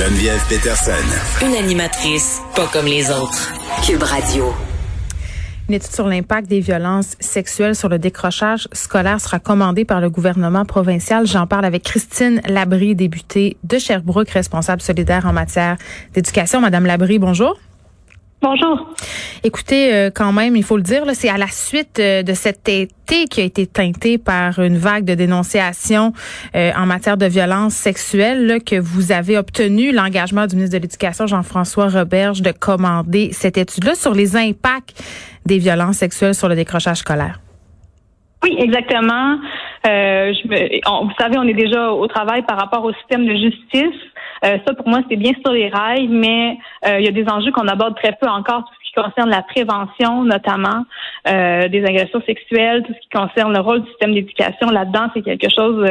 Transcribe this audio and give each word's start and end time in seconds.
Geneviève 0.00 0.42
Peterson. 0.48 1.44
Une 1.44 1.54
animatrice 1.56 2.40
pas 2.56 2.66
comme 2.72 2.86
les 2.86 3.10
autres. 3.10 3.52
Cube 3.86 4.02
Radio. 4.02 4.46
Une 5.68 5.74
étude 5.74 5.92
sur 5.92 6.06
l'impact 6.06 6.48
des 6.48 6.60
violences 6.60 7.16
sexuelles 7.20 7.74
sur 7.74 7.90
le 7.90 7.98
décrochage 7.98 8.66
scolaire 8.72 9.20
sera 9.20 9.40
commandée 9.40 9.84
par 9.84 10.00
le 10.00 10.08
gouvernement 10.08 10.64
provincial. 10.64 11.26
J'en 11.26 11.46
parle 11.46 11.66
avec 11.66 11.82
Christine 11.82 12.40
Labrie, 12.48 12.94
députée 12.94 13.58
de 13.62 13.76
Sherbrooke, 13.78 14.30
responsable 14.30 14.80
solidaire 14.80 15.26
en 15.26 15.34
matière 15.34 15.76
d'éducation. 16.14 16.62
Madame 16.62 16.86
Labrie, 16.86 17.18
bonjour. 17.18 17.58
Bonjour. 18.42 18.86
Écoutez, 19.44 19.92
euh, 19.92 20.10
quand 20.14 20.32
même, 20.32 20.56
il 20.56 20.64
faut 20.64 20.78
le 20.78 20.82
dire, 20.82 21.02
c'est 21.12 21.28
à 21.28 21.36
la 21.36 21.48
suite 21.48 21.98
euh, 21.98 22.22
de 22.22 22.32
cet 22.32 22.70
été 22.70 23.26
qui 23.30 23.42
a 23.42 23.44
été 23.44 23.66
teinté 23.66 24.16
par 24.16 24.58
une 24.60 24.78
vague 24.78 25.04
de 25.04 25.14
dénonciations 25.14 26.14
euh, 26.54 26.70
en 26.74 26.86
matière 26.86 27.18
de 27.18 27.26
violence 27.26 27.74
sexuelle 27.74 28.60
que 28.64 28.80
vous 28.80 29.12
avez 29.12 29.36
obtenu 29.36 29.92
l'engagement 29.92 30.46
du 30.46 30.56
ministre 30.56 30.78
de 30.78 30.82
l'Éducation, 30.82 31.26
Jean-François 31.26 31.88
Roberge, 31.88 32.40
de 32.40 32.52
commander 32.52 33.28
cette 33.32 33.58
étude-là 33.58 33.94
sur 33.94 34.14
les 34.14 34.36
impacts 34.36 34.98
des 35.44 35.58
violences 35.58 35.96
sexuelles 35.96 36.34
sur 36.34 36.48
le 36.48 36.54
décrochage 36.54 36.98
scolaire. 36.98 37.40
Oui, 38.42 38.56
exactement. 38.58 39.38
Je 39.84 40.48
me, 40.48 41.04
vous 41.04 41.12
savez, 41.18 41.36
on 41.36 41.46
est 41.46 41.52
déjà 41.52 41.92
au 41.92 42.06
travail 42.06 42.42
par 42.46 42.58
rapport 42.58 42.84
au 42.84 42.92
système 42.94 43.26
de 43.26 43.34
justice. 43.34 44.09
Euh, 44.44 44.58
ça, 44.66 44.74
pour 44.74 44.88
moi, 44.88 45.00
c'est 45.08 45.16
bien 45.16 45.32
sur 45.44 45.52
les 45.52 45.68
rails, 45.68 46.08
mais 46.08 46.58
euh, 46.86 46.98
il 46.98 47.04
y 47.04 47.08
a 47.08 47.12
des 47.12 47.28
enjeux 47.28 47.52
qu'on 47.52 47.68
aborde 47.68 47.96
très 47.96 48.16
peu 48.20 48.26
encore, 48.26 48.64
tout 48.64 48.74
ce 48.82 48.88
qui 48.88 48.92
concerne 48.92 49.30
la 49.30 49.42
prévention, 49.42 50.24
notamment 50.24 50.84
euh, 51.28 51.68
des 51.68 51.84
agressions 51.84 52.22
sexuelles, 52.26 52.82
tout 52.86 52.92
ce 52.94 53.00
qui 53.00 53.08
concerne 53.10 53.52
le 53.52 53.60
rôle 53.60 53.82
du 53.82 53.88
système 53.88 54.14
d'éducation. 54.14 54.70
Là-dedans, 54.70 55.08
c'est 55.14 55.22
quelque 55.22 55.48
chose 55.54 55.86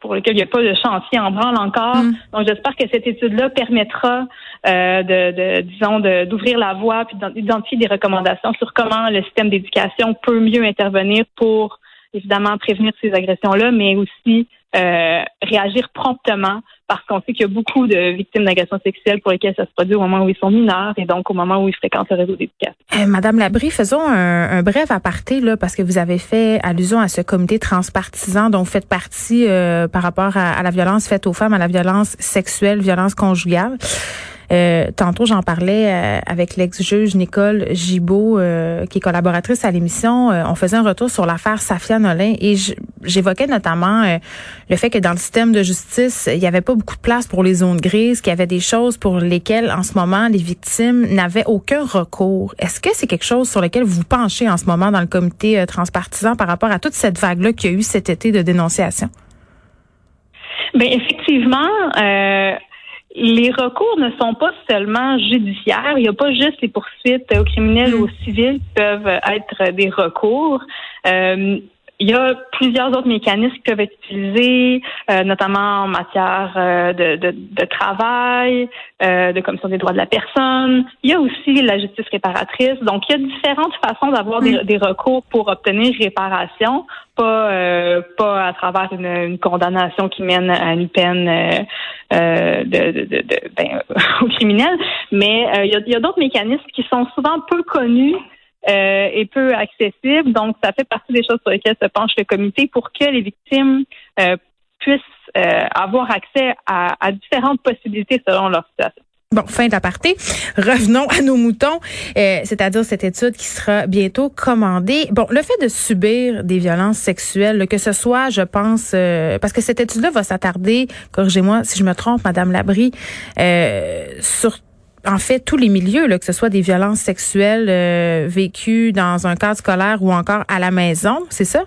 pour 0.00 0.14
lequel 0.14 0.34
il 0.34 0.36
n'y 0.36 0.42
a 0.42 0.46
pas 0.46 0.62
de 0.62 0.74
chantier 0.74 1.18
en 1.18 1.30
branle 1.30 1.56
encore. 1.58 1.96
Mm. 1.96 2.14
Donc, 2.32 2.46
j'espère 2.46 2.76
que 2.76 2.84
cette 2.92 3.06
étude-là 3.06 3.50
permettra 3.50 4.26
de, 4.64 5.32
de, 5.32 5.60
disons, 5.62 6.00
d'ouvrir 6.26 6.58
la 6.58 6.74
voie 6.74 7.04
puis 7.06 7.16
d'identifier 7.34 7.78
des 7.78 7.86
recommandations 7.86 8.52
sur 8.58 8.72
comment 8.74 9.08
le 9.10 9.22
système 9.22 9.48
d'éducation 9.48 10.14
peut 10.22 10.38
mieux 10.38 10.64
intervenir 10.64 11.24
pour 11.36 11.78
évidemment 12.14 12.56
prévenir 12.58 12.92
ces 13.00 13.12
agressions-là, 13.12 13.70
mais 13.70 13.96
aussi 13.96 14.48
euh, 14.74 15.22
réagir 15.42 15.88
promptement 15.94 16.60
parce 16.88 17.02
qu'on 17.06 17.20
sait 17.20 17.32
qu'il 17.32 17.42
y 17.42 17.44
a 17.44 17.48
beaucoup 17.48 17.86
de 17.86 18.16
victimes 18.16 18.44
d'agressions 18.44 18.78
sexuelles 18.84 19.20
pour 19.20 19.32
lesquelles 19.32 19.54
ça 19.56 19.64
se 19.64 19.70
produit 19.76 19.94
au 19.94 20.00
moment 20.00 20.24
où 20.24 20.28
ils 20.28 20.36
sont 20.36 20.50
mineurs 20.50 20.92
et 20.96 21.04
donc 21.04 21.30
au 21.30 21.34
moment 21.34 21.62
où 21.62 21.68
ils 21.68 21.74
fréquentent 21.74 22.10
le 22.10 22.16
réseau 22.16 22.36
d'éducation. 22.36 22.74
Euh, 22.94 23.06
Madame 23.06 23.38
Labrie, 23.38 23.70
faisons 23.70 24.00
un, 24.00 24.62
bref 24.62 24.90
aparté 24.90 25.40
là 25.40 25.56
parce 25.56 25.74
que 25.74 25.82
vous 25.82 25.98
avez 25.98 26.18
fait 26.18 26.60
allusion 26.62 27.00
à 27.00 27.08
ce 27.08 27.20
comité 27.20 27.58
transpartisan 27.58 28.50
dont 28.50 28.60
vous 28.60 28.64
faites 28.70 28.88
partie 28.88 29.46
euh, 29.48 29.88
par 29.88 30.02
rapport 30.02 30.36
à, 30.36 30.52
à 30.52 30.62
la 30.62 30.70
violence 30.70 31.08
faite 31.08 31.26
aux 31.26 31.32
femmes, 31.32 31.54
à 31.54 31.58
la 31.58 31.68
violence 31.68 32.16
sexuelle, 32.18 32.80
violence 32.80 33.14
conjugale. 33.14 33.78
Euh, 34.52 34.86
tantôt, 34.94 35.26
j'en 35.26 35.42
parlais 35.42 35.92
euh, 35.92 36.20
avec 36.26 36.56
l'ex-juge 36.56 37.14
Nicole 37.14 37.66
Gibault, 37.72 38.38
euh, 38.38 38.86
qui 38.86 38.98
est 38.98 39.00
collaboratrice 39.00 39.64
à 39.64 39.70
l'émission. 39.70 40.28
on 40.28 40.54
faisait 40.54 40.76
un 40.76 40.82
retour 40.82 41.10
sur 41.10 41.26
l'affaire 41.26 41.60
Safia 41.60 41.98
Nolin 41.98 42.34
et 42.40 42.54
j'évoquais 43.02 43.46
notamment 43.46 44.18
le 44.68 44.76
fait 44.76 44.90
que 44.90 44.98
dans 44.98 45.10
le 45.10 45.16
système 45.16 45.52
de 45.52 45.62
justice, 45.62 46.28
il 46.32 46.38
n'y 46.38 46.46
avait 46.46 46.60
pas 46.60 46.74
beaucoup 46.74 46.96
de 46.96 47.00
place 47.00 47.26
pour 47.26 47.42
les 47.42 47.54
zones 47.54 47.80
grises, 47.80 48.20
qu'il 48.20 48.30
y 48.30 48.32
avait 48.32 48.46
des 48.46 48.60
choses 48.60 48.96
pour 48.96 49.18
lesquelles, 49.18 49.70
en 49.70 49.82
ce 49.82 49.94
moment, 49.94 50.28
les 50.28 50.38
victimes 50.38 51.06
n'avaient 51.06 51.44
aucun 51.46 51.84
recours. 51.84 52.54
Est-ce 52.58 52.80
que 52.80 52.90
c'est 52.92 53.06
quelque 53.06 53.24
chose 53.24 53.48
sur 53.48 53.60
lequel 53.60 53.84
vous 53.84 54.04
penchez 54.04 54.48
en 54.48 54.56
ce 54.56 54.66
moment 54.66 54.90
dans 54.90 55.00
le 55.00 55.06
comité 55.06 55.64
transpartisan 55.66 56.36
par 56.36 56.46
rapport 56.46 56.70
à 56.70 56.78
toute 56.78 56.94
cette 56.94 57.18
vague-là 57.18 57.52
qu'il 57.52 57.70
y 57.70 57.74
a 57.74 57.76
eu 57.76 57.82
cet 57.82 58.08
été 58.08 58.32
de 58.32 58.42
dénonciation? 58.42 59.08
Bien, 60.76 60.90
effectivement, 60.90 61.68
euh, 61.98 62.52
les 63.16 63.50
recours 63.50 63.98
ne 63.98 64.10
sont 64.20 64.34
pas 64.34 64.52
seulement 64.68 65.18
judiciaires. 65.18 65.94
Il 65.96 66.02
n'y 66.02 66.08
a 66.08 66.12
pas 66.12 66.32
juste 66.32 66.60
les 66.60 66.68
poursuites 66.68 67.26
aux 67.34 67.44
criminels 67.44 67.94
ou 67.94 68.04
aux 68.04 68.24
civils 68.24 68.58
qui 68.58 68.74
peuvent 68.74 69.06
être 69.06 69.72
des 69.72 69.88
recours. 69.88 70.62
Euh, 71.06 71.58
il 71.98 72.10
y 72.10 72.14
a 72.14 72.34
plusieurs 72.52 72.88
autres 72.88 73.08
mécanismes 73.08 73.54
qui 73.54 73.60
peuvent 73.60 73.80
être 73.80 73.94
utilisés, 74.04 74.82
euh, 75.10 75.24
notamment 75.24 75.84
en 75.84 75.88
matière 75.88 76.52
euh, 76.56 76.92
de, 76.92 77.16
de, 77.16 77.34
de, 77.34 77.64
travail, 77.64 78.68
euh, 79.02 79.32
de 79.32 79.40
commission 79.40 79.68
des 79.68 79.78
droits 79.78 79.92
de 79.92 79.96
la 79.96 80.06
personne. 80.06 80.84
Il 81.02 81.10
y 81.10 81.14
a 81.14 81.20
aussi 81.20 81.62
la 81.62 81.78
justice 81.78 82.06
réparatrice. 82.12 82.78
Donc, 82.82 83.04
il 83.08 83.12
y 83.12 83.14
a 83.14 83.18
différentes 83.18 83.74
façons 83.82 84.12
d'avoir 84.12 84.42
des, 84.42 84.62
des, 84.64 84.76
recours 84.76 85.22
pour 85.30 85.48
obtenir 85.48 85.94
réparation, 85.98 86.86
pas 87.16 87.50
euh, 87.50 88.02
pas 88.18 88.48
à 88.48 88.52
travers 88.52 88.92
une, 88.92 89.06
une, 89.06 89.38
condamnation 89.38 90.10
qui 90.10 90.22
mène 90.22 90.50
à 90.50 90.74
une 90.74 90.88
peine 90.90 91.66
euh, 92.12 92.64
de, 92.64 92.90
de, 92.92 93.22
de, 93.22 93.40
ben, 93.56 93.82
au 94.20 94.26
criminel, 94.26 94.78
mais 95.12 95.48
il 95.64 95.72
y 95.72 95.76
a, 95.76 95.80
y 95.86 95.96
a 95.96 96.00
d'autres 96.00 96.20
mécanismes 96.20 96.66
qui 96.74 96.84
sont 96.90 97.06
souvent 97.14 97.40
peu 97.48 97.62
connus 97.62 98.16
euh, 98.68 99.08
est 99.12 99.30
peu 99.30 99.54
accessible. 99.54 100.32
Donc, 100.32 100.56
ça 100.62 100.72
fait 100.72 100.88
partie 100.88 101.12
des 101.12 101.22
choses 101.22 101.38
sur 101.42 101.50
lesquelles 101.50 101.76
se 101.80 101.88
penche 101.88 102.12
le 102.18 102.24
comité 102.24 102.68
pour 102.72 102.90
que 102.92 103.04
les 103.04 103.20
victimes 103.20 103.84
euh, 104.20 104.36
puissent 104.78 105.00
euh, 105.36 105.66
avoir 105.74 106.10
accès 106.10 106.54
à, 106.66 107.12
différentes 107.12 107.60
possibilités 107.62 108.22
selon 108.26 108.48
leur 108.48 108.66
situation. 108.68 109.02
Bon, 109.32 109.44
fin 109.46 109.66
d'aparté. 109.66 110.16
Revenons 110.56 111.06
à 111.08 111.20
nos 111.20 111.36
moutons, 111.36 111.80
euh, 112.16 112.40
c'est-à-dire 112.44 112.84
cette 112.84 113.04
étude 113.04 113.32
qui 113.32 113.44
sera 113.44 113.86
bientôt 113.86 114.30
commandée. 114.30 115.08
Bon, 115.10 115.26
le 115.30 115.42
fait 115.42 115.60
de 115.60 115.68
subir 115.68 116.44
des 116.44 116.58
violences 116.58 116.98
sexuelles, 116.98 117.66
que 117.68 117.76
ce 117.76 117.92
soit, 117.92 118.30
je 118.30 118.42
pense, 118.42 118.92
parce 119.40 119.52
que 119.52 119.60
cette 119.60 119.80
étude-là 119.80 120.10
va 120.10 120.22
s'attarder, 120.22 120.86
corrigez-moi 121.12 121.64
si 121.64 121.78
je 121.78 121.84
me 121.84 121.94
trompe, 121.94 122.24
Madame 122.24 122.52
Labrie, 122.52 122.92
euh, 123.38 124.06
sur 124.20 124.58
en 125.06 125.18
fait 125.18 125.40
tous 125.40 125.56
les 125.56 125.68
milieux, 125.68 126.06
là, 126.06 126.18
que 126.18 126.24
ce 126.24 126.32
soit 126.32 126.48
des 126.48 126.60
violences 126.60 127.00
sexuelles 127.00 127.68
euh, 127.68 128.26
vécues 128.28 128.92
dans 128.92 129.26
un 129.26 129.36
cadre 129.36 129.56
scolaire 129.56 129.98
ou 130.00 130.12
encore 130.12 130.44
à 130.48 130.58
la 130.58 130.70
maison, 130.70 131.18
c'est 131.30 131.44
ça? 131.44 131.64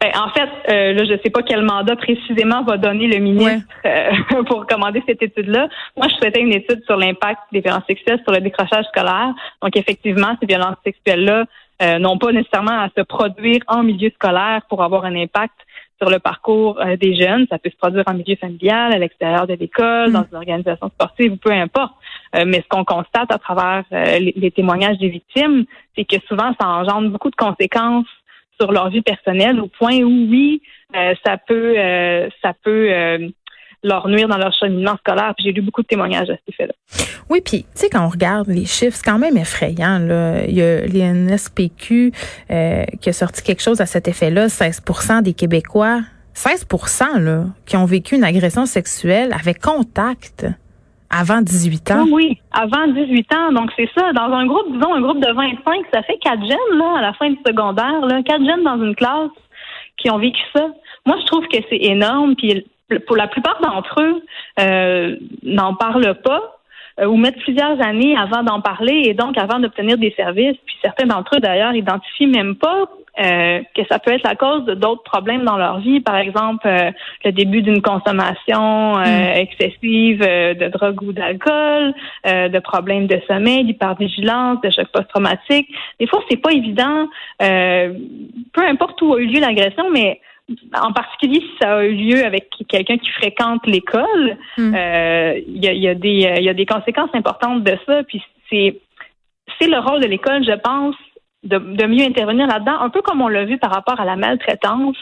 Ben, 0.00 0.10
en 0.14 0.30
fait, 0.30 0.48
euh, 0.68 0.92
là, 0.92 1.04
je 1.04 1.12
ne 1.12 1.18
sais 1.18 1.30
pas 1.30 1.42
quel 1.42 1.62
mandat 1.62 1.96
précisément 1.96 2.62
va 2.64 2.76
donner 2.76 3.06
le 3.06 3.18
ministre 3.18 3.64
euh, 3.86 4.42
pour 4.46 4.66
commander 4.66 5.02
cette 5.06 5.22
étude-là. 5.22 5.68
Moi, 5.96 6.06
je 6.08 6.14
souhaitais 6.16 6.40
une 6.40 6.52
étude 6.52 6.82
sur 6.84 6.96
l'impact 6.96 7.40
des 7.52 7.60
violences 7.60 7.86
sexuelles 7.86 8.20
sur 8.22 8.32
le 8.32 8.40
décrochage 8.40 8.84
scolaire. 8.86 9.32
Donc, 9.62 9.76
effectivement, 9.76 10.36
ces 10.40 10.46
violences 10.46 10.76
sexuelles-là 10.84 11.44
n'ont 11.80 12.18
pas 12.18 12.32
nécessairement 12.32 12.80
à 12.80 12.88
se 12.96 13.02
produire 13.02 13.60
en 13.66 13.82
milieu 13.82 14.10
scolaire 14.10 14.62
pour 14.68 14.82
avoir 14.82 15.04
un 15.04 15.14
impact 15.16 15.54
sur 16.00 16.10
le 16.10 16.18
parcours 16.18 16.80
des 17.00 17.14
jeunes. 17.14 17.46
Ça 17.50 17.58
peut 17.58 17.70
se 17.70 17.76
produire 17.76 18.04
en 18.06 18.14
milieu 18.14 18.36
familial, 18.36 18.92
à 18.92 18.98
l'extérieur 18.98 19.46
de 19.46 19.54
l'école, 19.54 20.10
mm. 20.10 20.12
dans 20.12 20.24
une 20.30 20.36
organisation 20.36 20.88
sportive, 20.88 21.36
peu 21.38 21.52
importe. 21.52 21.92
Euh, 22.36 22.44
mais 22.46 22.58
ce 22.62 22.68
qu'on 22.68 22.84
constate 22.84 23.32
à 23.32 23.38
travers 23.38 23.84
euh, 23.92 24.18
les, 24.18 24.50
témoignages 24.50 24.98
des 24.98 25.08
victimes, 25.08 25.64
c'est 25.96 26.04
que 26.04 26.16
souvent, 26.28 26.54
ça 26.60 26.68
engendre 26.68 27.10
beaucoup 27.10 27.30
de 27.30 27.36
conséquences 27.36 28.06
sur 28.60 28.72
leur 28.72 28.90
vie 28.90 29.02
personnelle, 29.02 29.60
au 29.60 29.66
point 29.66 29.98
où, 30.00 30.28
oui, 30.30 30.62
euh, 30.94 31.14
ça 31.24 31.38
peut, 31.38 31.76
ça 32.42 32.52
peut 32.62 33.32
leur 33.82 34.08
nuire 34.08 34.28
dans 34.28 34.36
leur 34.36 34.52
cheminement 34.52 34.96
scolaire. 34.98 35.34
J'ai 35.38 35.52
lu 35.52 35.62
beaucoup 35.62 35.82
de 35.82 35.86
témoignages 35.86 36.30
à 36.30 36.34
cet 36.34 36.48
effet-là. 36.48 36.74
Oui, 37.28 37.40
puis 37.44 37.62
tu 37.62 37.68
sais 37.74 37.88
quand 37.88 38.04
on 38.04 38.08
regarde 38.08 38.48
les 38.48 38.66
chiffres, 38.66 38.96
c'est 38.96 39.04
quand 39.04 39.18
même 39.18 39.36
effrayant. 39.36 39.98
Là. 39.98 40.44
Il 40.46 40.54
y 40.54 40.62
a 40.62 40.86
l'INSPQ 40.86 42.12
euh, 42.50 42.84
qui 43.00 43.08
a 43.08 43.12
sorti 43.12 43.42
quelque 43.42 43.62
chose 43.62 43.80
à 43.80 43.86
cet 43.86 44.08
effet-là. 44.08 44.46
16% 44.46 45.22
des 45.22 45.32
Québécois, 45.32 46.00
16% 46.34 47.18
là, 47.18 47.44
qui 47.66 47.76
ont 47.76 47.84
vécu 47.84 48.16
une 48.16 48.24
agression 48.24 48.66
sexuelle 48.66 49.32
avec 49.32 49.60
contact. 49.60 50.46
Avant 51.12 51.42
18 51.42 51.90
ans? 51.90 52.06
Oui, 52.12 52.38
avant 52.52 52.86
18 52.86 53.34
ans. 53.34 53.52
Donc, 53.52 53.72
c'est 53.76 53.90
ça. 53.96 54.12
Dans 54.12 54.32
un 54.32 54.46
groupe, 54.46 54.72
disons, 54.72 54.94
un 54.94 55.00
groupe 55.00 55.18
de 55.18 55.32
25, 55.34 55.86
ça 55.92 56.04
fait 56.04 56.16
quatre 56.18 56.40
jeunes, 56.42 56.78
là, 56.78 56.98
à 56.98 57.02
la 57.02 57.12
fin 57.14 57.30
du 57.30 57.38
secondaire, 57.44 58.06
là, 58.06 58.22
quatre 58.22 58.44
jeunes 58.44 58.62
dans 58.62 58.80
une 58.80 58.94
classe 58.94 59.30
qui 59.96 60.08
ont 60.08 60.18
vécu 60.18 60.40
ça. 60.54 60.68
Moi, 61.06 61.16
je 61.20 61.26
trouve 61.26 61.46
que 61.48 61.58
c'est 61.68 61.82
énorme. 61.82 62.36
Puis, 62.36 62.64
pour 63.06 63.16
la 63.16 63.28
plupart 63.28 63.60
d'entre 63.60 64.00
eux, 64.00 64.22
euh, 64.60 65.16
n'en 65.42 65.74
parlent 65.74 66.14
pas 66.22 66.58
euh, 67.00 67.06
ou 67.06 67.16
mettent 67.16 67.38
plusieurs 67.40 67.80
années 67.80 68.16
avant 68.16 68.42
d'en 68.42 68.60
parler 68.60 69.02
et 69.04 69.14
donc 69.14 69.38
avant 69.38 69.58
d'obtenir 69.58 69.98
des 69.98 70.12
services. 70.16 70.56
Puis 70.66 70.76
certains 70.82 71.06
d'entre 71.06 71.36
eux, 71.36 71.40
d'ailleurs, 71.40 71.74
identifient 71.74 72.26
même 72.26 72.56
pas 72.56 72.88
euh, 73.18 73.60
que 73.74 73.82
ça 73.90 73.98
peut 73.98 74.12
être 74.12 74.22
la 74.22 74.36
cause 74.36 74.64
de 74.64 74.74
d'autres 74.74 75.02
problèmes 75.02 75.44
dans 75.44 75.58
leur 75.58 75.80
vie, 75.80 76.00
par 76.00 76.16
exemple 76.16 76.66
euh, 76.66 76.90
le 77.24 77.32
début 77.32 77.60
d'une 77.60 77.82
consommation 77.82 78.96
euh, 78.98 79.04
mm. 79.04 79.36
excessive 79.36 80.20
de 80.20 80.68
drogue 80.68 81.02
ou 81.02 81.12
d'alcool, 81.12 81.92
de 82.24 82.58
problèmes 82.60 83.08
de 83.08 83.20
sommeil, 83.26 83.64
d'hypervigilance, 83.64 84.60
de 84.62 84.70
choc 84.70 84.86
post-traumatique. 84.92 85.68
Des 85.98 86.06
fois, 86.06 86.22
c'est 86.30 86.40
pas 86.40 86.52
évident, 86.52 87.08
peu 87.38 88.62
importe 88.66 89.02
où 89.02 89.14
a 89.14 89.20
eu 89.20 89.26
lieu 89.26 89.40
l'agression, 89.40 89.90
mais 89.90 90.20
en 90.80 90.92
particulier 90.92 91.40
si 91.40 91.52
ça 91.60 91.76
a 91.76 91.84
eu 91.84 91.94
lieu 91.94 92.24
avec 92.24 92.48
quelqu'un 92.68 92.98
qui 92.98 93.10
fréquente 93.10 93.66
l'école, 93.66 94.36
mm. 94.58 94.74
il 95.46 95.64
y, 95.64 95.68
a, 95.68 95.72
y, 95.72 95.88
a, 95.88 95.94
des 95.94 96.34
il 96.38 96.44
y 96.44 96.48
a 96.48 96.54
des 96.54 96.66
conséquences 96.66 97.10
importantes 97.14 97.62
de 97.64 97.76
ça. 97.86 98.02
Puis 98.04 98.22
c'est 98.48 98.80
c'est 99.60 99.68
le 99.68 99.78
rôle 99.78 100.00
de 100.00 100.06
l'école, 100.06 100.44
je 100.44 100.56
pense, 100.58 100.96
de, 101.42 101.86
mieux 101.86 102.04
intervenir 102.04 102.46
là-dedans, 102.46 102.80
un 102.80 102.90
peu 102.90 103.02
comme 103.02 103.22
on 103.22 103.28
l'a 103.28 103.44
vu 103.44 103.58
par 103.58 103.72
rapport 103.72 104.00
à 104.00 104.04
la 104.04 104.16
maltraitance. 104.16 104.96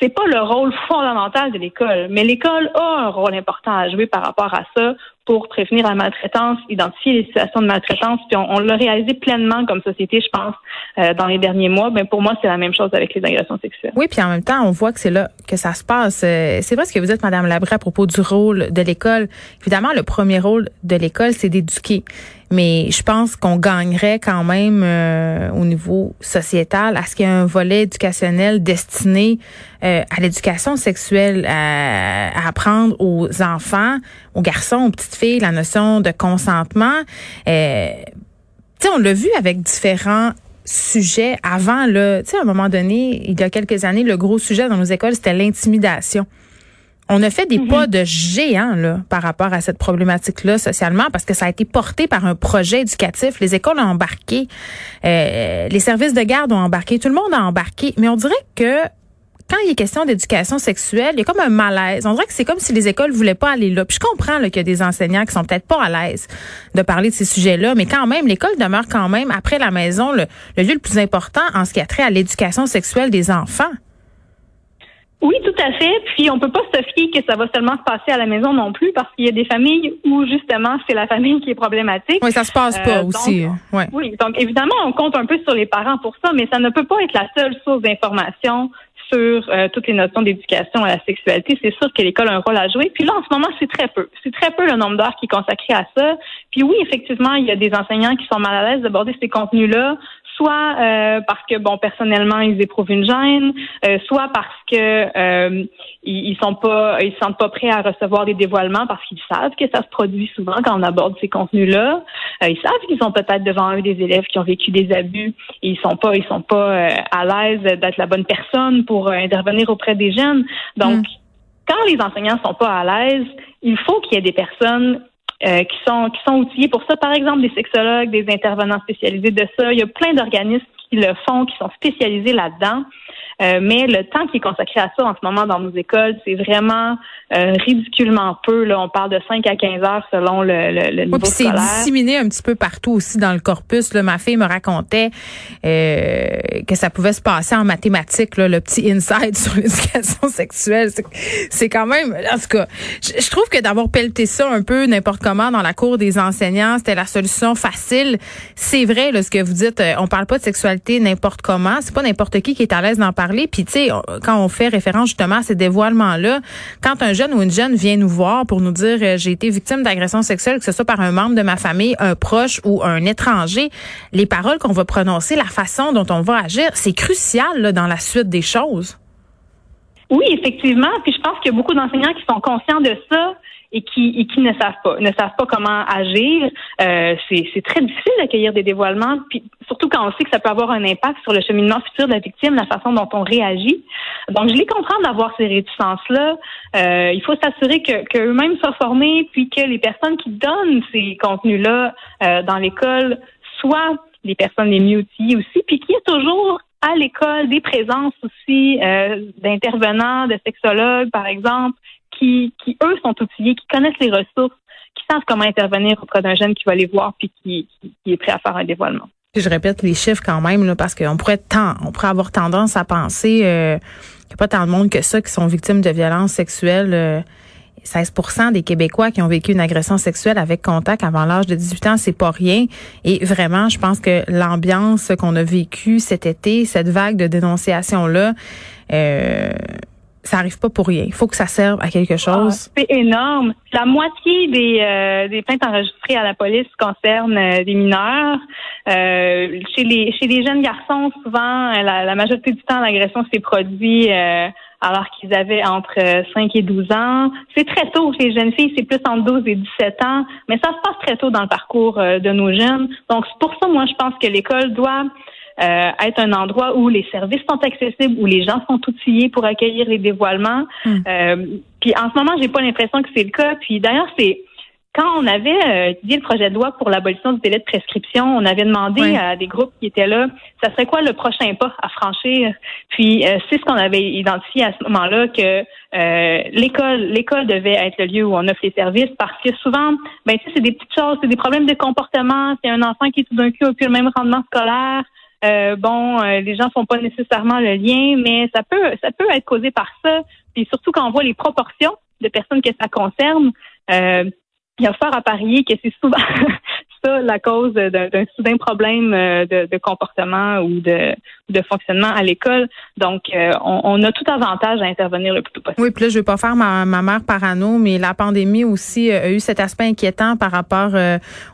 C'est 0.00 0.08
pas 0.08 0.26
le 0.26 0.40
rôle 0.40 0.72
fondamental 0.88 1.52
de 1.52 1.58
l'école, 1.58 2.08
mais 2.10 2.24
l'école 2.24 2.70
a 2.74 3.06
un 3.06 3.08
rôle 3.08 3.34
important 3.34 3.76
à 3.76 3.88
jouer 3.88 4.06
par 4.06 4.24
rapport 4.24 4.52
à 4.54 4.62
ça 4.76 4.94
pour 5.24 5.48
prévenir 5.48 5.86
la 5.86 5.94
maltraitance, 5.94 6.58
identifier 6.68 7.12
les 7.12 7.24
situations 7.26 7.60
de 7.60 7.66
maltraitance. 7.66 8.18
Puis 8.28 8.36
on, 8.36 8.58
l'a 8.58 8.76
réalisé 8.76 9.14
pleinement 9.14 9.64
comme 9.66 9.80
société, 9.82 10.20
je 10.20 10.28
pense, 10.32 10.54
euh, 10.98 11.14
dans 11.14 11.26
les 11.26 11.38
derniers 11.38 11.68
mois. 11.68 11.90
Ben, 11.90 12.06
pour 12.06 12.22
moi, 12.22 12.34
c'est 12.42 12.48
la 12.48 12.56
même 12.56 12.74
chose 12.74 12.90
avec 12.92 13.14
les 13.14 13.24
agressions 13.24 13.58
sexuelles. 13.60 13.92
Oui, 13.94 14.08
puis 14.10 14.20
en 14.20 14.28
même 14.28 14.42
temps, 14.42 14.66
on 14.66 14.72
voit 14.72 14.92
que 14.92 14.98
c'est 14.98 15.10
là 15.10 15.28
que 15.46 15.56
ça 15.56 15.74
se 15.74 15.84
passe. 15.84 16.22
Euh, 16.24 16.58
c'est 16.62 16.74
vrai 16.74 16.86
ce 16.86 16.92
que 16.92 16.98
vous 16.98 17.06
dites, 17.06 17.22
Madame 17.22 17.46
Labré, 17.46 17.74
à 17.74 17.78
propos 17.78 18.06
du 18.06 18.20
rôle 18.20 18.72
de 18.72 18.82
l'école. 18.82 19.28
Évidemment, 19.60 19.90
le 19.94 20.02
premier 20.02 20.40
rôle 20.40 20.68
de 20.82 20.96
l'école, 20.96 21.32
c'est 21.32 21.48
d'éduquer. 21.48 22.02
Mais 22.52 22.90
je 22.90 23.02
pense 23.02 23.34
qu'on 23.34 23.56
gagnerait 23.56 24.20
quand 24.20 24.44
même 24.44 24.82
euh, 24.84 25.50
au 25.52 25.64
niveau 25.64 26.14
sociétal 26.20 26.96
à 26.96 27.04
ce 27.04 27.16
qu'il 27.16 27.26
y 27.26 27.28
ait 27.28 27.32
un 27.32 27.46
volet 27.46 27.82
éducationnel 27.82 28.62
destiné 28.62 29.38
à 29.80 30.20
l'éducation 30.20 30.76
sexuelle, 30.76 31.44
à, 31.44 32.28
à 32.28 32.46
apprendre 32.46 32.94
aux 33.00 33.42
enfants, 33.42 33.98
aux 34.34 34.42
garçons, 34.42 34.76
aux 34.76 34.90
petites 34.90 35.16
filles, 35.16 35.40
la 35.40 35.50
notion 35.50 36.00
de 36.00 36.12
consentement. 36.12 37.00
Euh, 37.48 37.88
on 38.94 38.98
l'a 38.98 39.12
vu 39.12 39.28
avec 39.38 39.62
différents 39.62 40.32
sujets 40.64 41.36
avant 41.42 41.86
tu 41.86 41.92
sais 42.30 42.38
à 42.38 42.42
un 42.42 42.44
moment 42.44 42.68
donné, 42.68 43.22
il 43.28 43.38
y 43.38 43.42
a 43.42 43.50
quelques 43.50 43.84
années, 43.84 44.04
le 44.04 44.16
gros 44.16 44.38
sujet 44.38 44.68
dans 44.68 44.76
nos 44.76 44.84
écoles, 44.84 45.14
c'était 45.14 45.32
l'intimidation. 45.32 46.26
On 47.08 47.22
a 47.22 47.30
fait 47.30 47.46
des 47.46 47.58
mm-hmm. 47.58 47.68
pas 47.68 47.86
de 47.86 48.04
géant 48.04 48.74
là 48.74 49.00
par 49.08 49.22
rapport 49.22 49.52
à 49.52 49.60
cette 49.60 49.78
problématique-là 49.78 50.58
socialement 50.58 51.08
parce 51.12 51.24
que 51.24 51.34
ça 51.34 51.46
a 51.46 51.48
été 51.48 51.64
porté 51.64 52.06
par 52.06 52.24
un 52.24 52.34
projet 52.34 52.82
éducatif. 52.82 53.40
Les 53.40 53.54
écoles 53.54 53.78
ont 53.78 53.82
embarqué, 53.82 54.48
euh, 55.04 55.68
les 55.68 55.80
services 55.80 56.14
de 56.14 56.22
garde 56.22 56.52
ont 56.52 56.56
embarqué, 56.56 56.98
tout 56.98 57.08
le 57.08 57.14
monde 57.14 57.32
a 57.32 57.42
embarqué. 57.42 57.92
Mais 57.98 58.08
on 58.08 58.16
dirait 58.16 58.34
que 58.54 58.88
quand 59.52 59.58
il 59.66 59.70
est 59.70 59.74
question 59.74 60.06
d'éducation 60.06 60.58
sexuelle, 60.58 61.10
il 61.12 61.18
y 61.18 61.22
a 61.22 61.24
comme 61.24 61.40
un 61.40 61.50
malaise. 61.50 62.06
On 62.06 62.14
dirait 62.14 62.24
que 62.24 62.32
c'est 62.32 62.46
comme 62.46 62.58
si 62.58 62.72
les 62.72 62.88
écoles 62.88 63.12
voulaient 63.12 63.34
pas 63.34 63.52
aller 63.52 63.68
là. 63.68 63.84
Puis 63.84 63.98
je 64.00 64.08
comprends 64.08 64.38
qu'il 64.40 64.56
y 64.56 64.60
a 64.60 64.62
des 64.62 64.80
enseignants 64.80 65.26
qui 65.26 65.32
sont 65.32 65.44
peut-être 65.44 65.66
pas 65.66 65.82
à 65.82 65.90
l'aise 65.90 66.26
de 66.74 66.80
parler 66.80 67.10
de 67.10 67.14
ces 67.14 67.26
sujets-là, 67.26 67.74
mais 67.74 67.84
quand 67.84 68.06
même, 68.06 68.26
l'école 68.26 68.56
demeure 68.58 68.86
quand 68.88 69.10
même, 69.10 69.30
après 69.30 69.58
la 69.58 69.70
maison, 69.70 70.12
le, 70.12 70.26
lieu 70.56 70.72
le 70.72 70.78
plus 70.78 70.98
important 70.98 71.42
en 71.54 71.66
ce 71.66 71.74
qui 71.74 71.80
a 71.80 71.86
trait 71.86 72.02
à 72.02 72.08
l'éducation 72.08 72.64
sexuelle 72.64 73.10
des 73.10 73.30
enfants. 73.30 73.70
Oui, 75.22 75.36
tout 75.44 75.54
à 75.62 75.72
fait. 75.72 76.02
Puis 76.14 76.30
on 76.30 76.38
peut 76.38 76.50
pas 76.50 76.62
se 76.74 76.82
fier 76.92 77.10
que 77.10 77.20
ça 77.28 77.36
va 77.36 77.46
seulement 77.54 77.76
se 77.76 77.82
passer 77.84 78.10
à 78.10 78.18
la 78.18 78.26
maison 78.26 78.52
non 78.52 78.72
plus, 78.72 78.92
parce 78.92 79.08
qu'il 79.14 79.24
y 79.24 79.28
a 79.28 79.32
des 79.32 79.44
familles 79.44 79.94
où 80.04 80.26
justement 80.26 80.76
c'est 80.86 80.94
la 80.94 81.06
famille 81.06 81.40
qui 81.40 81.50
est 81.50 81.54
problématique. 81.54 82.18
Oui, 82.22 82.32
ça 82.32 82.44
se 82.44 82.52
passe 82.52 82.78
pas 82.80 82.98
euh, 82.98 83.04
aussi. 83.04 83.46
Ouais. 83.72 83.86
Oui, 83.92 84.16
donc 84.18 84.40
évidemment 84.40 84.74
on 84.84 84.92
compte 84.92 85.16
un 85.16 85.26
peu 85.26 85.38
sur 85.46 85.54
les 85.54 85.66
parents 85.66 85.98
pour 85.98 86.14
ça, 86.24 86.32
mais 86.34 86.48
ça 86.52 86.58
ne 86.58 86.70
peut 86.70 86.84
pas 86.84 87.00
être 87.02 87.14
la 87.14 87.28
seule 87.36 87.56
source 87.64 87.82
d'information 87.82 88.70
sur 89.12 89.48
euh, 89.48 89.68
toutes 89.72 89.86
les 89.86 89.92
notions 89.92 90.22
d'éducation 90.22 90.84
à 90.84 90.88
la 90.88 91.04
sexualité, 91.04 91.58
c'est 91.62 91.74
sûr 91.74 91.92
que 91.92 92.02
l'école 92.02 92.28
a 92.28 92.34
un 92.34 92.38
rôle 92.38 92.56
à 92.56 92.68
jouer. 92.68 92.90
Puis 92.94 93.04
là, 93.04 93.12
en 93.14 93.22
ce 93.22 93.28
moment, 93.30 93.48
c'est 93.58 93.70
très 93.70 93.88
peu. 93.88 94.08
C'est 94.22 94.32
très 94.32 94.50
peu 94.52 94.64
le 94.64 94.76
nombre 94.76 94.96
d'heures 94.96 95.14
qui 95.20 95.26
est 95.26 95.28
consacré 95.28 95.74
à 95.74 95.86
ça. 95.96 96.16
Puis 96.50 96.62
oui, 96.62 96.76
effectivement, 96.80 97.34
il 97.34 97.44
y 97.44 97.50
a 97.50 97.56
des 97.56 97.72
enseignants 97.74 98.16
qui 98.16 98.26
sont 98.32 98.38
mal 98.38 98.54
à 98.54 98.70
l'aise 98.70 98.82
d'aborder 98.82 99.14
ces 99.20 99.28
contenus-là, 99.28 99.96
soit 100.36 100.76
euh, 100.78 101.20
parce 101.26 101.40
que 101.48 101.58
bon 101.58 101.78
personnellement 101.78 102.40
ils 102.40 102.60
éprouvent 102.60 102.90
une 102.90 103.04
gêne, 103.04 103.52
euh, 103.86 103.98
soit 104.06 104.28
parce 104.32 104.46
que 104.70 104.76
euh, 105.16 105.64
ils, 106.02 106.36
sont 106.42 106.54
pas 106.54 106.98
ils 107.02 107.12
se 107.12 107.18
sentent 107.18 107.38
pas 107.38 107.48
prêts 107.48 107.70
à 107.70 107.82
recevoir 107.82 108.24
des 108.24 108.34
dévoilements 108.34 108.86
parce 108.86 109.04
qu'ils 109.06 109.20
savent 109.32 109.52
que 109.58 109.64
ça 109.72 109.82
se 109.82 109.88
produit 109.88 110.30
souvent 110.34 110.56
quand 110.64 110.78
on 110.78 110.82
aborde 110.82 111.16
ces 111.20 111.28
contenus-là. 111.28 112.02
ils 112.42 112.60
savent 112.60 112.86
qu'ils 112.86 112.98
sont 112.98 113.12
peut-être 113.12 113.44
devant 113.44 113.74
eux 113.76 113.82
des 113.82 114.00
élèves 114.02 114.24
qui 114.24 114.38
ont 114.38 114.44
vécu 114.44 114.70
des 114.70 114.92
abus 114.94 115.34
et 115.62 115.70
ils 115.70 115.78
sont 115.78 115.96
pas 115.96 116.14
ils 116.14 116.24
sont 116.24 116.42
pas 116.42 116.88
à 117.10 117.24
l'aise 117.24 117.62
d'être 117.62 117.96
la 117.96 118.06
bonne 118.06 118.24
personne 118.24 118.84
pour 118.84 119.10
intervenir 119.10 119.68
auprès 119.70 119.94
des 119.94 120.12
jeunes. 120.12 120.44
Donc 120.76 120.98
mm. 120.98 121.02
quand 121.68 121.84
les 121.86 122.00
enseignants 122.00 122.38
sont 122.44 122.54
pas 122.54 122.70
à 122.70 122.84
l'aise, 122.84 123.26
il 123.62 123.78
faut 123.78 124.00
qu'il 124.00 124.14
y 124.14 124.18
ait 124.18 124.22
des 124.22 124.32
personnes 124.32 125.02
euh, 125.44 125.64
qui 125.64 125.76
sont 125.86 126.10
qui 126.10 126.20
sont 126.26 126.36
outillés 126.36 126.68
pour 126.68 126.82
ça. 126.88 126.96
Par 126.96 127.12
exemple, 127.12 127.42
des 127.42 127.50
sexologues, 127.50 128.10
des 128.10 128.26
intervenants 128.28 128.80
spécialisés 128.80 129.30
de 129.30 129.46
ça. 129.58 129.72
Il 129.72 129.78
y 129.78 129.82
a 129.82 129.86
plein 129.86 130.14
d'organismes 130.14 130.64
qui 130.92 130.98
le 130.98 131.14
font, 131.26 131.46
qui 131.46 131.56
sont 131.56 131.70
spécialisés 131.76 132.34
là-dedans. 132.34 132.84
Euh, 133.40 133.60
mais 133.60 133.86
le 133.86 134.04
temps 134.04 134.26
qui 134.28 134.36
est 134.36 134.40
consacré 134.40 134.78
à 134.78 134.92
ça 134.96 135.04
en 135.04 135.14
ce 135.14 135.18
moment 135.22 135.46
dans 135.46 135.58
nos 135.58 135.74
écoles, 135.74 136.16
c'est 136.24 136.34
vraiment 136.34 136.96
euh, 137.34 137.54
ridiculement 137.64 138.36
peu. 138.44 138.64
Là, 138.64 138.78
on 138.78 138.88
parle 138.88 139.10
de 139.10 139.20
5 139.26 139.46
à 139.46 139.56
15 139.56 139.82
heures 139.82 140.06
selon 140.10 140.42
le, 140.42 140.70
le, 140.70 140.94
le 140.94 141.04
niveau 141.04 141.18
oui, 141.20 141.28
C'est 141.28 141.50
disséminé 141.50 142.18
un 142.18 142.28
petit 142.28 142.42
peu 142.42 142.54
partout 142.54 142.92
aussi 142.92 143.18
dans 143.18 143.32
le 143.32 143.40
corpus. 143.40 143.94
Là. 143.94 144.02
Ma 144.02 144.18
fille 144.18 144.36
me 144.36 144.46
racontait 144.46 145.10
euh, 145.64 146.38
que 146.68 146.74
ça 146.74 146.90
pouvait 146.90 147.14
se 147.14 147.22
passer 147.22 147.56
en 147.56 147.64
mathématiques, 147.64 148.36
là, 148.36 148.48
le 148.48 148.60
petit 148.60 148.90
insight 148.90 149.36
sur 149.36 149.54
l'éducation 149.56 150.28
sexuelle. 150.28 150.90
C'est 151.50 151.68
quand 151.68 151.86
même... 151.86 152.14
En 152.32 152.38
tout 152.38 152.48
cas, 152.48 152.66
je, 153.02 153.30
trouve 153.30 153.48
que 153.48 153.60
d'avoir 153.60 153.88
pelleté 153.88 154.26
ça 154.26 154.48
un 154.50 154.62
peu 154.62 154.86
n'importe 154.86 155.22
comment 155.22 155.50
dans 155.50 155.62
la 155.62 155.72
cour 155.72 155.98
des 155.98 156.18
enseignants, 156.18 156.76
c'était 156.78 156.94
la 156.94 157.06
solution 157.06 157.54
facile. 157.54 158.18
C'est 158.54 158.84
vrai, 158.84 159.10
là, 159.10 159.22
ce 159.22 159.30
que 159.30 159.42
vous 159.42 159.54
dites, 159.54 159.82
on 159.98 160.06
parle 160.06 160.26
pas 160.26 160.38
de 160.38 160.44
sexualité 160.44 160.81
n'importe 160.88 161.42
comment. 161.42 161.78
C'est 161.80 161.94
pas 161.94 162.02
n'importe 162.02 162.40
qui 162.40 162.54
qui 162.54 162.62
est 162.62 162.72
à 162.72 162.82
l'aise 162.82 162.98
d'en 162.98 163.12
parler 163.12 163.46
puis 163.46 163.64
tu 163.64 163.72
sais, 163.72 163.88
quand 164.22 164.38
on 164.38 164.48
fait 164.48 164.68
référence 164.68 165.10
justement 165.10 165.36
à 165.36 165.42
ces 165.42 165.54
dévoilements-là, 165.54 166.40
quand 166.82 167.02
un 167.02 167.12
jeune 167.12 167.34
ou 167.34 167.42
une 167.42 167.50
jeune 167.50 167.74
vient 167.74 167.96
nous 167.96 168.08
voir 168.08 168.46
pour 168.46 168.60
nous 168.60 168.72
dire 168.72 168.98
euh, 169.02 169.16
j'ai 169.16 169.32
été 169.32 169.50
victime 169.50 169.82
d'agression 169.82 170.22
sexuelle, 170.22 170.58
que 170.58 170.64
ce 170.64 170.72
soit 170.72 170.84
par 170.84 171.00
un 171.00 171.12
membre 171.12 171.34
de 171.34 171.42
ma 171.42 171.56
famille, 171.56 171.94
un 171.98 172.14
proche 172.14 172.60
ou 172.64 172.82
un 172.82 173.04
étranger, 173.04 173.70
les 174.12 174.26
paroles 174.26 174.58
qu'on 174.58 174.72
va 174.72 174.84
prononcer, 174.84 175.36
la 175.36 175.44
façon 175.44 175.92
dont 175.92 176.06
on 176.10 176.22
va 176.22 176.38
agir, 176.44 176.70
c'est 176.74 176.92
crucial 176.92 177.60
là, 177.60 177.72
dans 177.72 177.86
la 177.86 177.98
suite 177.98 178.28
des 178.28 178.42
choses. 178.42 178.98
Oui, 180.10 180.26
effectivement. 180.28 180.90
Puis 181.04 181.14
je 181.16 181.20
pense 181.22 181.38
qu'il 181.40 181.52
y 181.52 181.54
a 181.54 181.56
beaucoup 181.56 181.74
d'enseignants 181.74 182.12
qui 182.12 182.24
sont 182.28 182.40
conscients 182.40 182.80
de 182.80 182.96
ça 183.10 183.34
et 183.72 183.82
qui, 183.82 184.14
et 184.18 184.26
qui 184.26 184.40
ne 184.40 184.52
savent 184.54 184.76
pas, 184.84 184.98
ne 185.00 185.10
savent 185.18 185.34
pas 185.36 185.46
comment 185.46 185.84
agir. 185.86 186.50
Euh, 186.80 187.16
c'est 187.28 187.62
très 187.64 187.80
difficile 187.80 188.12
d'accueillir 188.18 188.52
des 188.52 188.62
dévoilements, 188.62 189.18
puis 189.30 189.42
surtout 189.66 189.88
quand 189.88 190.06
on 190.06 190.12
sait 190.12 190.24
que 190.24 190.30
ça 190.30 190.38
peut 190.38 190.50
avoir 190.50 190.70
un 190.70 190.84
impact 190.84 191.16
sur 191.22 191.32
le 191.32 191.40
cheminement 191.40 191.80
futur 191.80 192.06
de 192.06 192.12
la 192.12 192.18
victime, 192.18 192.54
la 192.54 192.66
façon 192.66 192.92
dont 192.92 193.08
on 193.12 193.22
réagit. 193.22 193.82
Donc, 194.30 194.50
je 194.50 194.54
les 194.54 194.66
comprends 194.66 195.00
d'avoir 195.02 195.34
ces 195.36 195.46
réticences-là. 195.46 196.36
Euh, 196.76 197.12
il 197.12 197.22
faut 197.22 197.34
s'assurer 197.42 197.82
que 197.82 198.04
qu'eux-mêmes 198.04 198.58
soient 198.58 198.76
formés, 198.80 199.28
puis 199.32 199.48
que 199.48 199.62
les 199.62 199.78
personnes 199.78 200.16
qui 200.18 200.30
donnent 200.30 200.82
ces 200.92 201.16
contenus-là 201.16 201.94
euh, 202.22 202.42
dans 202.42 202.58
l'école 202.58 203.18
soient 203.60 203.96
les 204.24 204.34
personnes 204.34 204.70
les 204.70 204.80
mieux 204.80 204.98
outillées 204.98 205.36
aussi, 205.36 205.62
puis 205.66 205.80
qu'il 205.80 205.94
y 205.94 205.98
ait 205.98 206.02
toujours 206.06 206.60
à 206.82 206.96
l'école 206.96 207.48
des 207.48 207.60
présences 207.60 208.14
aussi 208.22 208.78
euh, 208.82 209.24
d'intervenants, 209.38 210.26
de 210.26 210.38
sexologues, 210.44 211.10
par 211.10 211.26
exemple, 211.26 211.78
qui, 212.22 212.76
eux, 212.82 212.96
sont 213.02 213.14
outillés, 213.20 213.54
qui 213.54 213.66
connaissent 213.66 213.98
les 214.00 214.10
ressources, 214.10 214.56
qui 214.94 215.04
savent 215.10 215.22
comment 215.26 215.44
intervenir 215.44 215.98
auprès 216.02 216.22
d'un 216.22 216.34
jeune 216.34 216.54
qui 216.54 216.64
va 216.66 216.74
les 216.74 216.86
voir 216.86 217.14
puis 217.18 217.32
qui, 217.42 217.68
est 218.06 218.16
prêt 218.16 218.32
à 218.32 218.38
faire 218.38 218.56
un 218.56 218.64
dévoilement. 218.64 219.08
je 219.34 219.48
répète 219.48 219.82
les 219.82 219.94
chiffres 219.94 220.22
quand 220.24 220.40
même, 220.40 220.74
parce 220.76 220.94
qu'on 220.94 221.16
pourrait 221.16 221.38
tant, 221.38 221.74
on 221.84 221.92
pourrait 221.92 222.08
avoir 222.08 222.30
tendance 222.30 222.76
à 222.76 222.84
penser 222.84 223.40
euh, 223.44 223.78
qu'il 223.78 224.28
n'y 224.28 224.34
a 224.34 224.36
pas 224.36 224.48
tant 224.48 224.66
de 224.66 224.70
monde 224.70 224.90
que 224.90 225.02
ça 225.02 225.20
qui 225.20 225.30
sont 225.30 225.46
victimes 225.46 225.80
de 225.80 225.90
violences 225.90 226.32
sexuelles. 226.32 227.24
16% 227.84 228.48
euh, 228.48 228.50
des 228.52 228.62
Québécois 228.62 229.10
qui 229.10 229.22
ont 229.22 229.28
vécu 229.28 229.52
une 229.52 229.60
agression 229.60 229.98
sexuelle 229.98 230.38
avec 230.38 230.62
contact 230.62 231.02
avant 231.02 231.24
l'âge 231.24 231.46
de 231.46 231.54
18 231.54 231.86
ans, 231.86 231.96
c'est 231.96 232.12
pas 232.12 232.30
rien. 232.30 232.66
Et 233.04 233.24
vraiment, 233.24 233.68
je 233.68 233.78
pense 233.78 233.98
que 233.98 234.22
l'ambiance 234.28 235.10
qu'on 235.18 235.34
a 235.34 235.42
vécue 235.42 235.98
cet 235.98 236.26
été, 236.26 236.64
cette 236.66 236.88
vague 236.88 237.16
de 237.16 237.26
dénonciation-là, 237.26 238.34
euh, 238.92 239.50
ça 240.22 240.38
arrive 240.38 240.58
pas 240.58 240.68
pour 240.68 240.86
rien. 240.86 241.04
Il 241.06 241.12
faut 241.12 241.26
que 241.26 241.36
ça 241.36 241.46
serve 241.46 241.80
à 241.82 241.88
quelque 241.88 242.16
chose. 242.16 242.70
Ah, 242.70 242.72
c'est 242.76 242.90
énorme. 242.90 243.54
La 243.72 243.84
moitié 243.84 244.48
des, 244.48 244.78
euh, 244.80 245.28
des 245.28 245.42
plaintes 245.42 245.64
enregistrées 245.66 246.16
à 246.16 246.22
la 246.22 246.34
police 246.34 246.68
concernent 246.78 247.36
euh, 247.36 247.64
des 247.64 247.74
mineurs. 247.74 248.38
Euh, 248.88 249.60
chez 249.74 249.84
les 249.84 250.12
chez 250.12 250.26
les 250.28 250.44
jeunes 250.44 250.62
garçons, 250.62 251.10
souvent, 251.24 251.72
la, 251.72 252.04
la 252.04 252.14
majorité 252.14 252.52
du 252.52 252.62
temps, 252.62 252.80
l'agression 252.80 253.24
s'est 253.32 253.40
produite 253.40 254.10
alors 254.84 255.06
qu'ils 255.10 255.32
avaient 255.32 255.64
entre 255.64 255.94
5 256.34 256.50
et 256.54 256.62
12 256.62 256.86
ans. 256.92 257.30
C'est 257.56 257.64
très 257.64 257.88
tôt 257.92 258.12
chez 258.18 258.30
les 258.30 258.40
jeunes 258.40 258.52
filles, 258.52 258.74
c'est 258.76 258.84
plus 258.84 258.98
entre 259.06 259.24
12 259.24 259.42
et 259.46 259.54
17 259.54 260.04
ans, 260.04 260.26
mais 260.48 260.58
ça 260.62 260.72
se 260.72 260.80
passe 260.82 260.98
très 261.06 261.16
tôt 261.16 261.30
dans 261.30 261.42
le 261.42 261.48
parcours 261.48 261.94
de 261.94 262.32
nos 262.32 262.52
jeunes. 262.52 262.88
Donc, 263.08 263.24
c'est 263.26 263.38
pour 263.38 263.54
ça, 263.62 263.68
moi, 263.68 263.84
je 263.86 263.94
pense 263.94 264.14
que 264.20 264.26
l'école 264.26 264.72
doit 264.72 265.04
euh, 265.60 265.90
être 266.02 266.18
un 266.18 266.32
endroit 266.32 266.76
où 266.76 266.88
les 266.88 267.06
services 267.10 267.42
sont 267.48 267.58
accessibles, 267.58 268.16
où 268.18 268.26
les 268.26 268.42
gens 268.42 268.64
sont 268.68 268.80
outillés 268.88 269.28
pour 269.28 269.44
accueillir 269.44 269.86
les 269.86 269.98
dévoilements. 269.98 270.64
Hmm. 270.84 270.98
Euh, 271.06 271.46
puis 271.80 271.92
en 271.96 272.10
ce 272.10 272.18
moment, 272.18 272.32
j'ai 272.40 272.48
pas 272.48 272.62
l'impression 272.62 273.02
que 273.02 273.08
c'est 273.14 273.24
le 273.24 273.30
cas. 273.30 273.56
Puis 273.56 273.78
d'ailleurs, 273.78 274.08
c'est 274.18 274.40
quand 274.94 275.18
on 275.18 275.26
avait 275.26 275.58
euh, 275.66 275.90
étudié 275.90 276.16
le 276.16 276.22
projet 276.22 276.50
de 276.50 276.54
loi 276.54 276.72
pour 276.72 276.90
l'abolition 276.90 277.32
du 277.32 277.40
délai 277.40 277.58
de 277.58 277.64
prescription, 277.64 278.24
on 278.24 278.44
avait 278.44 278.64
demandé 278.64 279.16
à 279.16 279.36
des 279.36 279.46
groupes 279.46 279.72
qui 279.80 279.86
étaient 279.86 280.06
là, 280.06 280.26
ça 280.62 280.70
serait 280.70 280.84
quoi 280.84 281.00
le 281.00 281.14
prochain 281.14 281.54
pas 281.54 281.74
à 281.82 281.88
franchir? 281.88 282.52
Puis 282.90 283.24
c'est 283.48 283.58
ce 283.58 283.64
qu'on 283.64 283.76
avait 283.76 284.02
identifié 284.02 284.64
à 284.64 284.72
ce 284.78 284.84
moment-là 284.84 285.28
que 285.28 285.64
l'école, 286.50 287.04
l'école 287.06 287.46
devait 287.46 287.72
être 287.72 287.94
le 287.98 288.04
lieu 288.04 288.24
où 288.24 288.34
on 288.34 288.46
offre 288.48 288.60
les 288.62 288.72
services 288.72 289.10
parce 289.18 289.32
que 289.42 289.54
souvent, 289.62 289.92
ben 290.26 290.36
tu 290.36 290.44
sais, 290.44 290.52
c'est 290.56 290.62
des 290.62 290.72
petites 290.72 290.94
choses, 290.94 291.16
c'est 291.22 291.28
des 291.28 291.36
problèmes 291.36 291.64
de 291.64 291.74
comportement. 291.74 292.54
C'est 292.62 292.70
un 292.70 292.82
enfant 292.82 293.10
qui 293.10 293.24
tout 293.24 293.34
d'un 293.34 293.50
coup 293.50 293.64
a 293.64 293.72
plus 293.72 293.86
le 293.86 293.92
même 293.92 294.10
rendement 294.14 294.42
scolaire. 294.52 295.04
Euh, 295.44 295.76
bon, 295.76 296.22
euh, 296.22 296.40
les 296.40 296.54
gens 296.54 296.70
font 296.70 296.86
pas 296.86 296.98
nécessairement 296.98 297.58
le 297.58 297.74
lien, 297.74 298.16
mais 298.16 298.48
ça 298.54 298.62
peut 298.62 298.96
ça 299.02 299.10
peut 299.10 299.26
être 299.30 299.44
causé 299.44 299.70
par 299.70 299.88
ça. 300.04 300.22
Puis 300.54 300.66
surtout 300.66 300.92
quand 300.92 301.06
on 301.06 301.10
voit 301.10 301.24
les 301.24 301.34
proportions 301.34 301.96
de 302.20 302.28
personnes 302.28 302.62
que 302.62 302.70
ça 302.80 302.88
concerne, 302.88 303.50
euh, 303.90 304.30
il 304.78 304.84
y 304.84 304.88
a 304.88 304.92
fort 304.94 305.14
à 305.14 305.20
parier 305.20 305.64
que 305.64 305.74
c'est 305.82 305.92
souvent 306.00 306.16
la 307.08 307.38
cause 307.38 307.74
d'un 307.74 308.24
soudain 308.36 308.56
problème 308.56 309.12
euh, 309.14 309.46
de, 309.46 309.78
comportement 309.78 310.60
ou 310.60 310.80
de, 310.80 311.14
fonctionnement 311.68 312.08
à 312.08 312.22
l'école. 312.22 312.68
Donc, 312.96 313.22
euh, 313.34 313.52
on, 313.62 314.02
a 314.02 314.12
tout 314.12 314.24
avantage 314.26 314.80
à 314.80 314.84
intervenir 314.84 315.34
le 315.34 315.42
plus 315.42 315.52
tôt 315.52 315.60
possible. 315.60 315.82
Oui, 315.82 315.90
puis 315.90 316.04
là, 316.04 316.08
je 316.08 316.18
vais 316.18 316.22
pas 316.22 316.38
faire 316.38 316.56
ma, 316.56 316.84
mère 316.84 317.20
parano, 317.26 317.78
mais 317.78 317.98
la 317.98 318.14
pandémie 318.14 318.64
aussi 318.64 319.10
euh, 319.10 319.24
a 319.24 319.30
eu 319.30 319.40
cet 319.40 319.60
aspect 319.60 319.84
inquiétant 319.84 320.36
par 320.36 320.50
rapport 320.50 320.92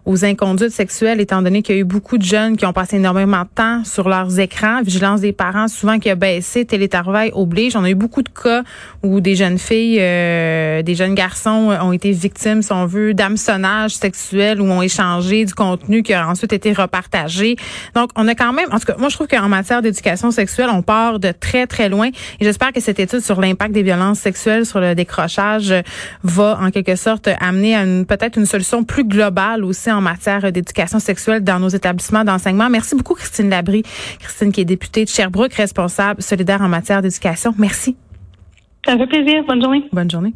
aux 0.05 0.25
inconduites 0.25 0.71
sexuelles, 0.71 1.21
étant 1.21 1.43
donné 1.43 1.63
qu'il 1.63 1.75
y 1.75 1.79
a 1.79 1.81
eu 1.81 1.85
beaucoup 1.85 2.19
de 2.19 2.23
jeunes 2.23 2.57
qui 2.57 2.67
ont 2.67 2.73
passé 2.73 2.97
énormément 2.97 3.43
de 3.43 3.49
temps 3.55 3.85
sur 3.85 4.09
leurs 4.09 4.39
écrans, 4.39 4.83
vigilance 4.83 5.21
des 5.21 5.33
parents 5.33 5.69
souvent 5.69 5.99
qui 5.99 6.11
a 6.11 6.15
baissé, 6.15 6.65
télétravail 6.65 7.31
oblige. 7.35 7.77
On 7.77 7.85
a 7.85 7.91
eu 7.91 7.95
beaucoup 7.95 8.23
de 8.23 8.29
cas 8.29 8.63
où 9.03 9.21
des 9.21 9.35
jeunes 9.35 9.59
filles, 9.59 9.97
des 9.99 10.95
jeunes 10.95 11.15
garçons 11.15 11.77
ont 11.81 11.93
été 11.93 12.13
victimes, 12.13 12.63
si 12.63 12.73
on 12.73 12.87
veut, 12.87 13.15
d'hameçonnage 13.15 13.93
sexuel 13.93 14.61
ou 14.61 14.71
ont 14.71 14.83
échangé 14.83 15.38
du 15.45 15.55
contenu 15.55 16.03
qui 16.03 16.13
a 16.13 16.29
ensuite 16.29 16.53
été 16.53 16.73
repartagé. 16.73 17.57
Donc, 17.95 18.11
on 18.17 18.27
a 18.29 18.35
quand 18.35 18.53
même, 18.53 18.69
en 18.73 18.79
tout 18.79 18.87
cas, 18.87 18.97
moi, 18.99 19.09
je 19.09 19.15
trouve 19.15 19.27
qu'en 19.27 19.49
matière 19.49 19.83
d'éducation 19.83 20.31
sexuelle, 20.31 20.69
on 20.73 20.83
part 20.83 21.19
de 21.19 21.33
très, 21.33 21.67
très 21.67 21.89
loin. 21.89 22.09
Et 22.09 22.45
j'espère 22.45 22.73
que 22.73 22.81
cette 22.81 22.99
étude 22.99 23.21
sur 23.21 23.41
l'impact 23.41 23.73
des 23.73 23.83
violences 23.83 24.19
sexuelles 24.19 24.67
sur 24.67 24.81
le 24.81 24.95
décrochage 24.95 25.75
va, 26.23 26.59
en 26.61 26.71
quelque 26.71 26.97
sorte, 26.97 27.29
amener 27.41 27.77
à 27.77 27.85
peut-être 28.05 28.39
une 28.39 28.47
solution 28.47 28.85
plus 28.85 29.05
globale 29.05 29.65
aussi 29.65 29.91
en 29.91 30.01
matière 30.01 30.53
d'éducation 30.53 30.99
sexuelle 30.99 31.43
dans 31.43 31.59
nos 31.59 31.69
établissements 31.69 32.25
d'enseignement. 32.25 32.69
Merci 32.71 32.95
beaucoup, 32.95 33.15
Christine 33.15 33.51
Labrie. 33.51 33.83
Christine, 34.21 34.53
qui 34.53 34.61
est 34.61 34.65
députée 34.65 35.05
de 35.05 35.09
Sherbrooke, 35.09 35.55
responsable 35.55 36.23
solidaire 36.23 36.63
en 36.63 36.69
matière 36.69 37.03
d'éducation. 37.03 37.55
Merci. 37.59 37.97
Ça 38.87 38.97
fait 38.97 39.07
plaisir. 39.07 39.45
Bonne 39.47 39.63
journée. 39.63 39.85
Bonne 39.93 40.11
journée. 40.11 40.33